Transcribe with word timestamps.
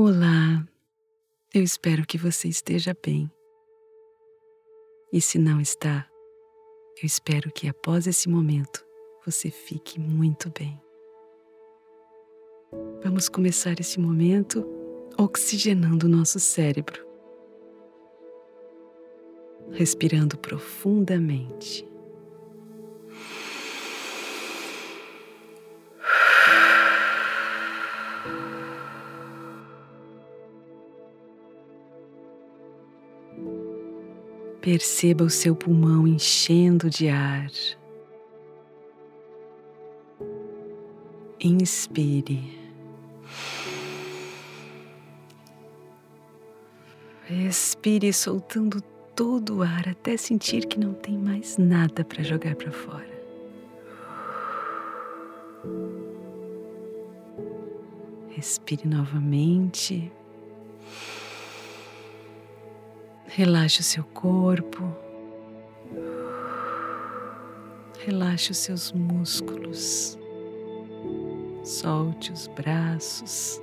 Olá, 0.00 0.64
eu 1.52 1.60
espero 1.60 2.06
que 2.06 2.16
você 2.16 2.46
esteja 2.46 2.96
bem. 3.04 3.28
E 5.12 5.20
se 5.20 5.40
não 5.40 5.60
está, 5.60 6.08
eu 7.02 7.04
espero 7.04 7.50
que 7.50 7.66
após 7.66 8.06
esse 8.06 8.28
momento 8.28 8.86
você 9.26 9.50
fique 9.50 9.98
muito 9.98 10.52
bem. 10.56 10.80
Vamos 13.02 13.28
começar 13.28 13.80
esse 13.80 13.98
momento 13.98 14.64
oxigenando 15.18 16.06
o 16.06 16.08
nosso 16.08 16.38
cérebro, 16.38 17.04
respirando 19.72 20.38
profundamente. 20.38 21.84
Perceba 34.70 35.24
o 35.24 35.30
seu 35.30 35.56
pulmão 35.56 36.06
enchendo 36.06 36.90
de 36.90 37.08
ar. 37.08 37.50
Inspire. 41.40 42.52
Expire 47.30 48.12
soltando 48.12 48.82
todo 49.16 49.56
o 49.56 49.62
ar 49.62 49.88
até 49.88 50.18
sentir 50.18 50.66
que 50.66 50.78
não 50.78 50.92
tem 50.92 51.16
mais 51.16 51.56
nada 51.56 52.04
para 52.04 52.22
jogar 52.22 52.54
para 52.54 52.70
fora. 52.70 53.22
Respire 58.28 58.86
novamente. 58.86 60.12
Relaxe 63.30 63.80
o 63.80 63.84
seu 63.84 64.04
corpo. 64.04 64.90
Relaxe 68.04 68.52
os 68.52 68.58
seus 68.58 68.90
músculos. 68.90 70.18
Solte 71.62 72.32
os 72.32 72.46
braços. 72.46 73.60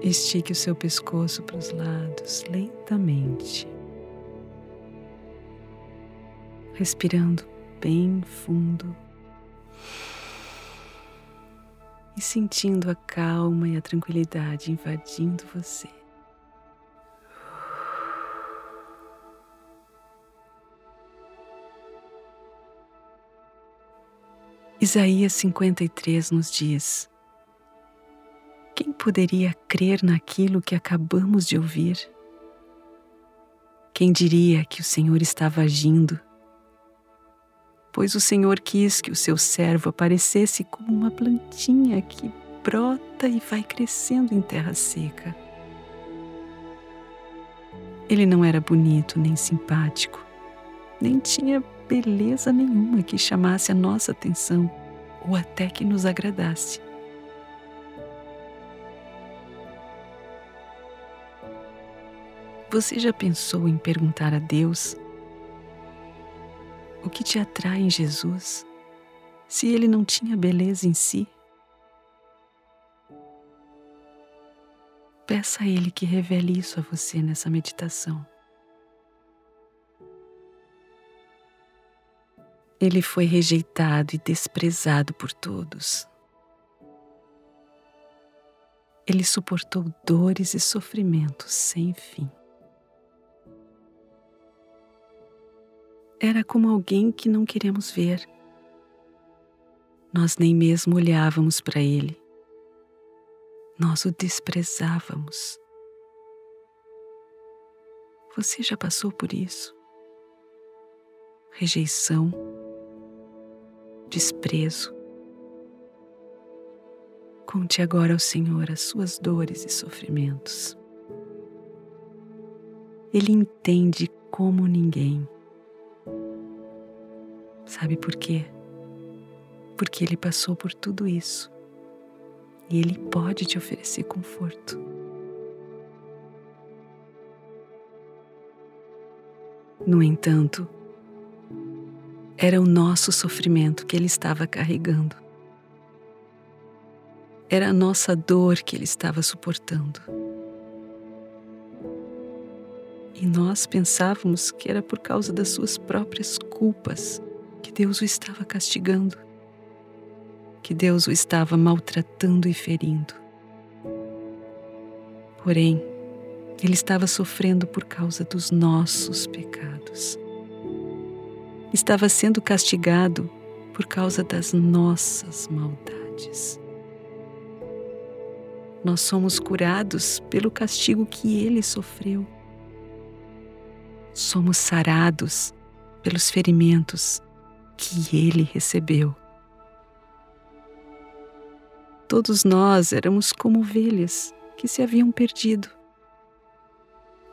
Estique 0.00 0.52
o 0.52 0.54
seu 0.54 0.74
pescoço 0.74 1.42
para 1.42 1.58
os 1.58 1.70
lados 1.70 2.44
lentamente. 2.48 3.68
Respirando 6.72 7.44
bem 7.78 8.22
fundo 8.22 8.96
e 12.16 12.22
sentindo 12.22 12.90
a 12.90 12.94
calma 12.94 13.68
e 13.68 13.76
a 13.76 13.82
tranquilidade 13.82 14.72
invadindo 14.72 15.44
você. 15.54 15.99
Isaías 24.80 25.34
53 25.34 26.30
nos 26.30 26.50
diz: 26.50 27.06
Quem 28.74 28.90
poderia 28.90 29.52
crer 29.68 30.02
naquilo 30.02 30.62
que 30.62 30.74
acabamos 30.74 31.46
de 31.46 31.58
ouvir? 31.58 31.98
Quem 33.92 34.10
diria 34.10 34.64
que 34.64 34.80
o 34.80 34.84
Senhor 34.84 35.20
estava 35.20 35.60
agindo? 35.60 36.18
Pois 37.92 38.14
o 38.14 38.20
Senhor 38.20 38.58
quis 38.58 39.02
que 39.02 39.10
o 39.10 39.16
seu 39.16 39.36
servo 39.36 39.90
aparecesse 39.90 40.64
como 40.64 40.90
uma 40.90 41.10
plantinha 41.10 42.00
que 42.00 42.32
brota 42.64 43.28
e 43.28 43.38
vai 43.38 43.62
crescendo 43.62 44.32
em 44.32 44.40
terra 44.40 44.72
seca. 44.72 45.36
Ele 48.08 48.24
não 48.24 48.42
era 48.42 48.62
bonito 48.62 49.20
nem 49.20 49.36
simpático, 49.36 50.24
nem 50.98 51.18
tinha 51.18 51.62
beleza 51.90 52.52
nenhuma 52.52 53.02
que 53.02 53.18
chamasse 53.18 53.72
a 53.72 53.74
nossa 53.74 54.12
atenção 54.12 54.70
ou 55.26 55.34
até 55.34 55.68
que 55.68 55.84
nos 55.84 56.06
agradasse. 56.06 56.80
Você 62.70 63.00
já 63.00 63.12
pensou 63.12 63.66
em 63.66 63.76
perguntar 63.76 64.32
a 64.32 64.38
Deus 64.38 64.96
o 67.02 67.10
que 67.10 67.24
te 67.24 67.40
atrai 67.40 67.80
em 67.80 67.90
Jesus 67.90 68.64
se 69.48 69.66
ele 69.66 69.88
não 69.88 70.04
tinha 70.04 70.36
beleza 70.36 70.86
em 70.86 70.94
si? 70.94 71.26
Peça 75.26 75.64
a 75.64 75.66
Ele 75.66 75.90
que 75.90 76.04
revele 76.04 76.58
isso 76.58 76.78
a 76.80 76.82
você 76.82 77.22
nessa 77.22 77.48
meditação. 77.48 78.24
Ele 82.80 83.02
foi 83.02 83.26
rejeitado 83.26 84.14
e 84.14 84.18
desprezado 84.18 85.12
por 85.12 85.30
todos. 85.32 86.08
Ele 89.06 89.22
suportou 89.22 89.84
dores 90.02 90.54
e 90.54 90.60
sofrimentos 90.60 91.52
sem 91.52 91.92
fim. 91.92 92.30
Era 96.18 96.42
como 96.42 96.70
alguém 96.70 97.12
que 97.12 97.28
não 97.28 97.44
queremos 97.44 97.90
ver. 97.90 98.26
Nós 100.12 100.38
nem 100.38 100.54
mesmo 100.54 100.96
olhávamos 100.96 101.60
para 101.60 101.80
ele. 101.80 102.18
Nós 103.78 104.06
o 104.06 104.12
desprezávamos. 104.12 105.58
Você 108.36 108.62
já 108.62 108.76
passou 108.76 109.12
por 109.12 109.34
isso? 109.34 109.74
Rejeição 111.52 112.30
desprezo. 114.10 114.94
Conte 117.46 117.80
agora 117.80 118.12
ao 118.12 118.18
Senhor 118.18 118.70
as 118.70 118.80
suas 118.80 119.18
dores 119.18 119.64
e 119.64 119.68
sofrimentos. 119.68 120.76
Ele 123.14 123.32
entende 123.32 124.10
como 124.30 124.66
ninguém. 124.66 125.26
Sabe 127.64 127.96
por 127.96 128.14
quê? 128.16 128.44
Porque 129.76 130.04
ele 130.04 130.16
passou 130.16 130.54
por 130.54 130.74
tudo 130.74 131.06
isso 131.06 131.50
e 132.68 132.78
ele 132.78 132.98
pode 132.98 133.44
te 133.46 133.58
oferecer 133.58 134.04
conforto. 134.04 134.78
No 139.86 140.02
entanto, 140.02 140.68
era 142.42 142.58
o 142.58 142.64
nosso 142.64 143.12
sofrimento 143.12 143.84
que 143.84 143.94
ele 143.94 144.06
estava 144.06 144.46
carregando. 144.46 145.14
Era 147.50 147.68
a 147.68 147.72
nossa 147.72 148.16
dor 148.16 148.62
que 148.62 148.74
ele 148.74 148.84
estava 148.84 149.20
suportando. 149.20 150.00
E 153.14 153.26
nós 153.26 153.66
pensávamos 153.66 154.50
que 154.50 154.70
era 154.70 154.80
por 154.80 155.00
causa 155.00 155.34
das 155.34 155.50
suas 155.50 155.76
próprias 155.76 156.38
culpas 156.38 157.20
que 157.62 157.70
Deus 157.70 158.00
o 158.00 158.06
estava 158.06 158.42
castigando, 158.42 159.18
que 160.62 160.72
Deus 160.72 161.06
o 161.06 161.12
estava 161.12 161.58
maltratando 161.58 162.48
e 162.48 162.54
ferindo. 162.54 163.12
Porém, 165.44 165.84
ele 166.62 166.72
estava 166.72 167.06
sofrendo 167.06 167.66
por 167.66 167.84
causa 167.84 168.24
dos 168.24 168.50
nossos 168.50 169.26
pecados 169.26 170.18
estava 171.72 172.08
sendo 172.08 172.40
castigado 172.40 173.30
por 173.72 173.86
causa 173.86 174.22
das 174.22 174.52
nossas 174.52 175.48
maldades. 175.48 176.60
Nós 178.84 179.00
somos 179.00 179.38
curados 179.38 180.20
pelo 180.30 180.50
castigo 180.50 181.04
que 181.06 181.44
ele 181.44 181.62
sofreu. 181.62 182.26
Somos 184.14 184.56
sarados 184.56 185.52
pelos 186.02 186.30
ferimentos 186.30 187.20
que 187.76 188.28
ele 188.28 188.42
recebeu. 188.42 189.14
Todos 192.08 192.42
nós 192.42 192.92
éramos 192.92 193.32
como 193.32 193.60
ovelhas 193.60 194.34
que 194.56 194.66
se 194.66 194.82
haviam 194.82 195.12
perdido. 195.12 195.68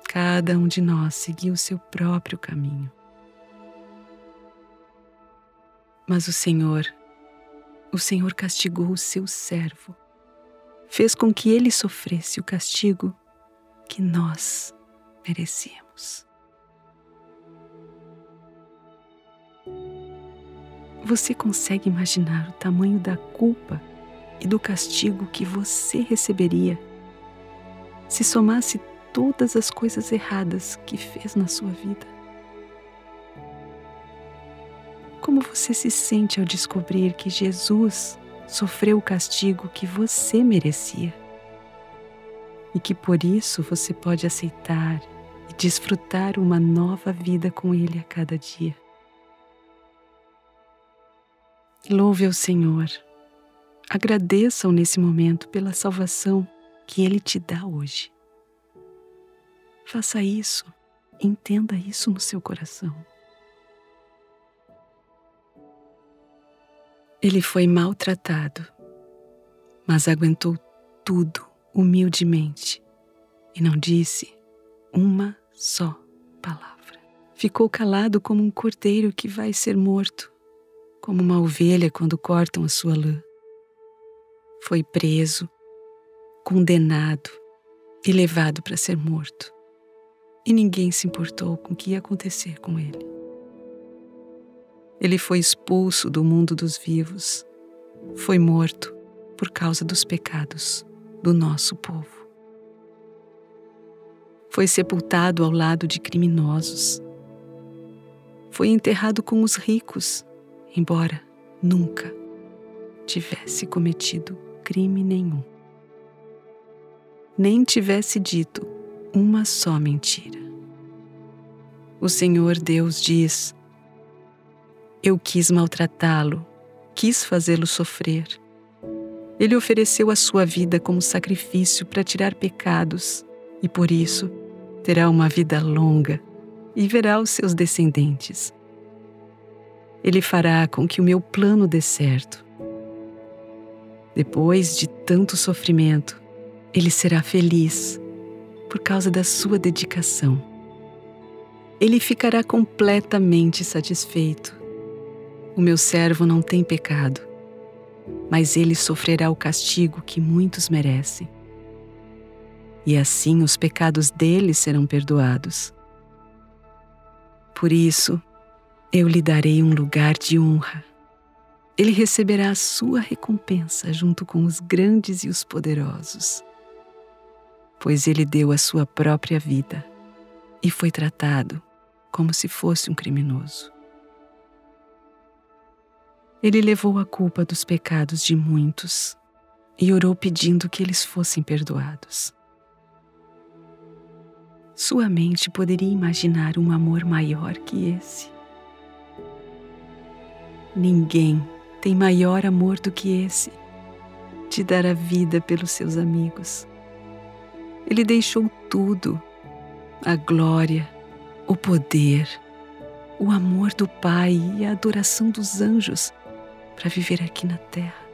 Cada 0.07 0.57
um 0.57 0.67
de 0.67 0.81
nós 0.81 1.15
seguiu 1.15 1.53
o 1.53 1.57
seu 1.57 1.79
próprio 1.79 2.37
caminho. 2.37 2.91
Mas 6.09 6.25
o 6.29 6.31
Senhor, 6.31 6.85
o 7.91 7.97
Senhor 7.97 8.33
castigou 8.33 8.89
o 8.89 8.97
seu 8.97 9.27
servo, 9.27 9.93
fez 10.87 11.13
com 11.13 11.33
que 11.33 11.49
ele 11.49 11.69
sofresse 11.69 12.39
o 12.39 12.43
castigo 12.43 13.13
que 13.89 14.01
nós 14.01 14.73
merecíamos. 15.27 16.25
Você 21.03 21.33
consegue 21.33 21.89
imaginar 21.89 22.49
o 22.49 22.53
tamanho 22.53 22.99
da 22.99 23.17
culpa 23.17 23.81
e 24.39 24.47
do 24.47 24.57
castigo 24.57 25.27
que 25.27 25.43
você 25.43 25.99
receberia 25.99 26.79
se 28.07 28.23
somasse 28.23 28.79
todas 29.11 29.57
as 29.57 29.69
coisas 29.69 30.09
erradas 30.13 30.77
que 30.85 30.95
fez 30.95 31.35
na 31.35 31.47
sua 31.47 31.69
vida. 31.69 32.16
Como 35.37 35.55
você 35.55 35.71
se 35.71 35.91
sente 35.91 36.39
ao 36.39 36.45
descobrir 36.47 37.13
que 37.13 37.29
Jesus 37.29 38.17
sofreu 38.47 38.97
o 38.97 39.01
castigo 39.01 39.69
que 39.69 39.85
você 39.85 40.43
merecia? 40.43 41.13
E 42.73 42.79
que 42.79 42.95
por 42.95 43.23
isso 43.23 43.61
você 43.61 43.93
pode 43.93 44.25
aceitar 44.25 44.99
e 45.47 45.53
desfrutar 45.53 46.39
uma 46.39 46.59
nova 46.59 47.11
vida 47.11 47.51
com 47.51 47.71
Ele 47.75 47.99
a 47.99 48.03
cada 48.03 48.35
dia. 48.35 48.75
Louve 51.87 52.25
ao 52.25 52.33
Senhor. 52.33 52.87
Agradeça-o 53.87 54.71
nesse 54.71 54.99
momento 54.99 55.49
pela 55.49 55.71
salvação 55.71 56.47
que 56.87 57.05
Ele 57.05 57.19
te 57.19 57.37
dá 57.37 57.63
hoje. 57.63 58.11
Faça 59.85 60.19
isso, 60.19 60.65
entenda 61.21 61.75
isso 61.75 62.09
no 62.09 62.19
seu 62.19 62.41
coração. 62.41 62.91
Ele 67.21 67.41
foi 67.41 67.65
maltratado, 67.65 68.65
mas 69.87 70.07
aguentou 70.07 70.55
tudo 71.03 71.47
humildemente 71.73 72.83
e 73.55 73.61
não 73.61 73.75
disse 73.75 74.37
uma 74.93 75.35
só 75.51 75.99
palavra. 76.41 76.99
Ficou 77.33 77.67
calado 77.67 78.21
como 78.21 78.43
um 78.43 78.51
cordeiro 78.51 79.11
que 79.11 79.27
vai 79.27 79.51
ser 79.51 79.75
morto, 79.75 80.31
como 81.01 81.23
uma 81.23 81.39
ovelha 81.39 81.89
quando 81.89 82.17
cortam 82.19 82.63
a 82.63 82.69
sua 82.69 82.95
lã. 82.95 83.19
Foi 84.61 84.83
preso, 84.83 85.49
condenado 86.43 87.31
e 88.05 88.11
levado 88.11 88.61
para 88.61 88.77
ser 88.77 88.95
morto. 88.95 89.51
E 90.45 90.53
ninguém 90.53 90.91
se 90.91 91.07
importou 91.07 91.57
com 91.57 91.73
o 91.73 91.75
que 91.75 91.91
ia 91.91 91.97
acontecer 91.97 92.59
com 92.59 92.77
ele. 92.77 93.16
Ele 94.99 95.17
foi 95.17 95.39
expulso 95.39 96.09
do 96.09 96.23
mundo 96.23 96.55
dos 96.55 96.77
vivos, 96.77 97.45
foi 98.15 98.39
morto 98.39 98.95
por 99.37 99.51
causa 99.51 99.85
dos 99.85 100.03
pecados 100.03 100.85
do 101.21 101.33
nosso 101.33 101.75
povo. 101.75 102.27
Foi 104.49 104.65
sepultado 104.65 105.43
ao 105.43 105.51
lado 105.51 105.87
de 105.87 105.99
criminosos. 105.99 107.01
Foi 108.49 108.69
enterrado 108.69 109.21
com 109.21 109.43
os 109.43 109.55
ricos, 109.55 110.25
embora 110.75 111.21
nunca 111.61 112.11
tivesse 113.05 113.67
cometido 113.67 114.37
crime 114.63 115.03
nenhum. 115.03 115.43
Nem 117.37 117.63
tivesse 117.63 118.19
dito 118.19 118.67
uma 119.13 119.45
só 119.45 119.79
mentira. 119.79 120.39
O 122.01 122.09
Senhor 122.09 122.57
Deus 122.57 123.01
diz: 123.01 123.55
eu 125.03 125.17
quis 125.17 125.51
maltratá-lo, 125.51 126.45
quis 126.95 127.23
fazê-lo 127.23 127.67
sofrer. 127.67 128.25
Ele 129.39 129.55
ofereceu 129.55 130.09
a 130.09 130.15
sua 130.15 130.45
vida 130.45 130.79
como 130.79 131.01
sacrifício 131.01 131.85
para 131.85 132.03
tirar 132.03 132.33
pecados 132.33 133.23
e 133.61 133.69
por 133.69 133.91
isso 133.91 134.29
terá 134.83 135.09
uma 135.09 135.29
vida 135.29 135.61
longa 135.61 136.19
e 136.75 136.87
verá 136.87 137.19
os 137.19 137.29
seus 137.29 137.53
descendentes. 137.53 138.53
Ele 140.03 140.21
fará 140.21 140.67
com 140.67 140.87
que 140.87 140.99
o 140.99 141.03
meu 141.03 141.21
plano 141.21 141.67
dê 141.67 141.81
certo. 141.81 142.43
Depois 144.15 144.77
de 144.77 144.87
tanto 144.87 145.37
sofrimento, 145.37 146.19
ele 146.73 146.89
será 146.89 147.21
feliz 147.21 147.99
por 148.69 148.79
causa 148.79 149.11
da 149.11 149.23
sua 149.23 149.59
dedicação. 149.59 150.41
Ele 151.79 151.99
ficará 151.99 152.43
completamente 152.43 153.63
satisfeito 153.63 154.57
o 155.57 155.61
meu 155.61 155.75
servo 155.75 156.23
não 156.23 156.39
tem 156.39 156.63
pecado, 156.63 157.19
mas 158.29 158.55
ele 158.55 158.75
sofrerá 158.75 159.31
o 159.31 159.35
castigo 159.35 160.03
que 160.05 160.21
muitos 160.21 160.69
merecem. 160.69 161.27
E 162.85 162.95
assim 162.95 163.41
os 163.41 163.57
pecados 163.57 164.11
dele 164.11 164.53
serão 164.53 164.85
perdoados. 164.85 165.73
Por 167.55 167.71
isso, 167.71 168.21
eu 168.93 169.07
lhe 169.07 169.19
darei 169.19 169.63
um 169.63 169.73
lugar 169.73 170.13
de 170.13 170.37
honra. 170.37 170.85
Ele 171.75 171.91
receberá 171.91 172.51
a 172.51 172.55
sua 172.55 172.99
recompensa 172.99 173.91
junto 173.91 174.27
com 174.27 174.45
os 174.45 174.59
grandes 174.59 175.23
e 175.23 175.27
os 175.27 175.43
poderosos, 175.43 176.43
pois 177.79 178.05
ele 178.05 178.25
deu 178.25 178.51
a 178.51 178.59
sua 178.59 178.85
própria 178.85 179.39
vida 179.39 179.83
e 180.61 180.69
foi 180.69 180.91
tratado 180.91 181.59
como 182.11 182.31
se 182.31 182.47
fosse 182.47 182.91
um 182.91 182.93
criminoso. 182.93 183.75
Ele 186.41 186.61
levou 186.61 186.99
a 186.99 187.05
culpa 187.05 187.43
dos 187.43 187.63
pecados 187.63 188.23
de 188.23 188.35
muitos 188.35 189.17
e 189.79 189.91
orou 189.91 190.15
pedindo 190.15 190.69
que 190.69 190.83
eles 190.83 191.03
fossem 191.03 191.41
perdoados. 191.41 192.33
Sua 194.75 195.09
mente 195.09 195.49
poderia 195.49 195.91
imaginar 195.91 196.57
um 196.59 196.71
amor 196.71 197.03
maior 197.03 197.53
que 197.57 197.89
esse. 197.89 198.29
Ninguém 200.75 201.43
tem 201.81 201.95
maior 201.95 202.45
amor 202.45 202.79
do 202.79 202.91
que 202.91 203.23
esse 203.23 203.51
de 204.49 204.63
dar 204.63 204.85
a 204.85 204.93
vida 204.93 205.41
pelos 205.41 205.71
seus 205.71 205.97
amigos. 205.97 206.67
Ele 207.89 208.03
deixou 208.03 208.47
tudo: 208.69 209.19
a 210.05 210.15
glória, 210.15 210.87
o 211.47 211.55
poder, 211.55 212.29
o 213.19 213.31
amor 213.31 213.73
do 213.73 213.87
Pai 213.87 214.39
e 214.57 214.65
a 214.65 214.71
adoração 214.71 215.31
dos 215.31 215.59
anjos 215.61 216.13
para 216.77 216.89
viver 216.89 217.23
aqui 217.23 217.47
na 217.47 217.57
terra, 217.57 218.07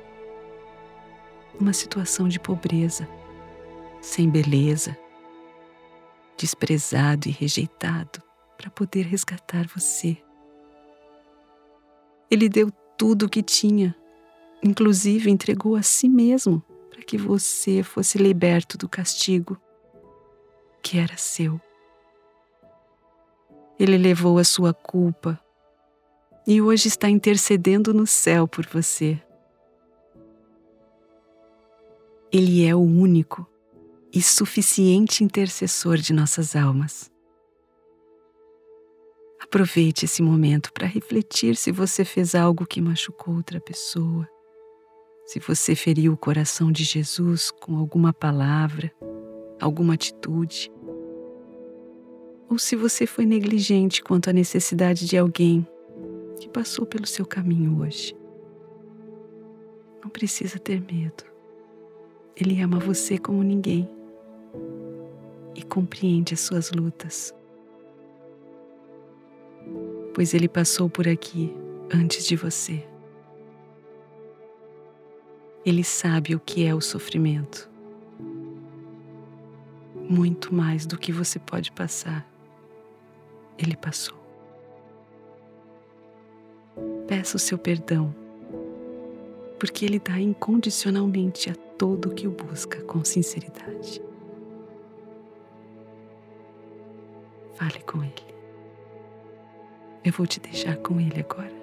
numa 1.60 1.74
situação 1.74 2.30
de 2.30 2.39
pobreza, 2.39 3.07
sem 4.01 4.30
beleza, 4.30 4.98
desprezado 6.38 7.27
e 7.27 7.31
rejeitado, 7.31 8.24
para 8.57 8.69
poder 8.71 9.06
resgatar 9.06 9.68
você. 9.68 10.18
Ele 12.31 12.48
deu 12.48 12.71
tudo 12.98 13.25
o 13.25 13.30
que 13.30 13.44
tinha, 13.44 13.94
inclusive 14.63 15.30
entregou 15.30 15.75
a 15.75 15.83
si 15.83 16.07
mesmo 16.07 16.63
para 16.89 17.04
que 17.04 17.18
você 17.18 17.83
fosse 17.83 18.18
liberto 18.18 18.77
do 18.77 18.88
castigo 18.88 19.60
que 20.82 20.98
era 20.98 21.17
seu. 21.17 21.60
Ele 23.77 23.98
levou 23.98 24.38
a 24.38 24.43
sua 24.46 24.74
culpa 24.74 25.43
e 26.46 26.62
hoje 26.62 26.88
está 26.88 27.10
intercedendo 27.10 27.94
no 27.94 28.06
céu 28.06 28.48
por 28.48 28.66
você. 28.66 29.20
Ele 32.32 32.66
é 32.66 32.76
o 32.76 32.82
único 32.82 33.48
e 34.12 34.22
suficiente 34.22 35.24
intercessor 35.24 35.98
de 35.98 36.14
nossas 36.14 36.56
almas. 36.56 37.12
Aproveite 39.42 40.06
esse 40.06 40.22
momento 40.22 40.74
para 40.74 40.88
refletir 40.88 41.56
se 41.56 41.72
você 41.72 42.04
fez 42.04 42.36
algo 42.36 42.66
que 42.66 42.82
machucou 42.82 43.36
outra 43.36 43.60
pessoa, 43.62 44.28
se 45.26 45.40
você 45.40 45.76
feriu 45.76 46.14
o 46.14 46.18
coração 46.18 46.72
de 46.72 46.84
Jesus 46.84 47.52
com 47.52 47.78
alguma 47.78 48.12
palavra, 48.12 48.92
alguma 49.62 49.94
atitude, 49.94 50.72
ou 52.50 52.58
se 52.58 52.76
você 52.76 53.06
foi 53.06 53.26
negligente 53.26 54.04
quanto 54.04 54.30
à 54.30 54.34
necessidade 54.34 55.06
de 55.06 55.18
alguém 55.18 55.68
que 56.40 56.50
passou 56.50 56.86
pelo 56.86 57.06
seu 57.06 57.25
caminho 57.25 57.82
hoje. 57.82 58.16
Não 60.04 60.10
precisa 60.10 60.60
ter 60.60 60.82
medo. 60.82 61.24
Ele 62.36 62.62
ama 62.62 62.80
você 62.80 63.18
como 63.18 63.44
ninguém 63.44 63.90
e 65.56 65.63
compreende 65.63 66.34
as 66.34 66.42
suas 66.42 66.72
lutas. 66.72 67.34
Pois 70.13 70.34
ele 70.34 70.48
passou 70.48 70.90
por 70.90 71.08
aqui 71.08 71.56
antes 71.94 72.25
de 72.25 72.36
você. 72.36 72.86
Ele 75.66 75.84
sabe 75.84 76.36
o 76.36 76.40
que 76.40 76.66
é 76.66 76.75
o 76.75 76.82
sofrimento. 76.82 77.70
Muito 80.10 80.54
mais 80.54 80.86
do 80.86 80.98
que 80.98 81.12
você 81.12 81.40
pode 81.40 81.72
passar, 81.72 82.28
ele 83.58 83.78
passou 83.78 84.23
peça 87.13 87.38
o 87.38 87.39
seu 87.39 87.60
perdão, 87.60 88.12
porque 89.60 89.86
Ele 89.86 90.00
dá 90.00 90.20
incondicionalmente 90.20 91.48
a 91.48 91.53
todo 91.77 92.10
que 92.10 92.27
o 92.27 92.32
busca 92.32 92.82
com 92.86 93.05
sinceridade. 93.05 94.01
Fale 97.53 97.79
com 97.82 98.03
Ele. 98.03 98.34
Eu 100.03 100.12
vou 100.12 100.25
te 100.25 100.39
deixar 100.39 100.75
com 100.77 101.00
Ele 101.00 101.20
agora. 101.20 101.62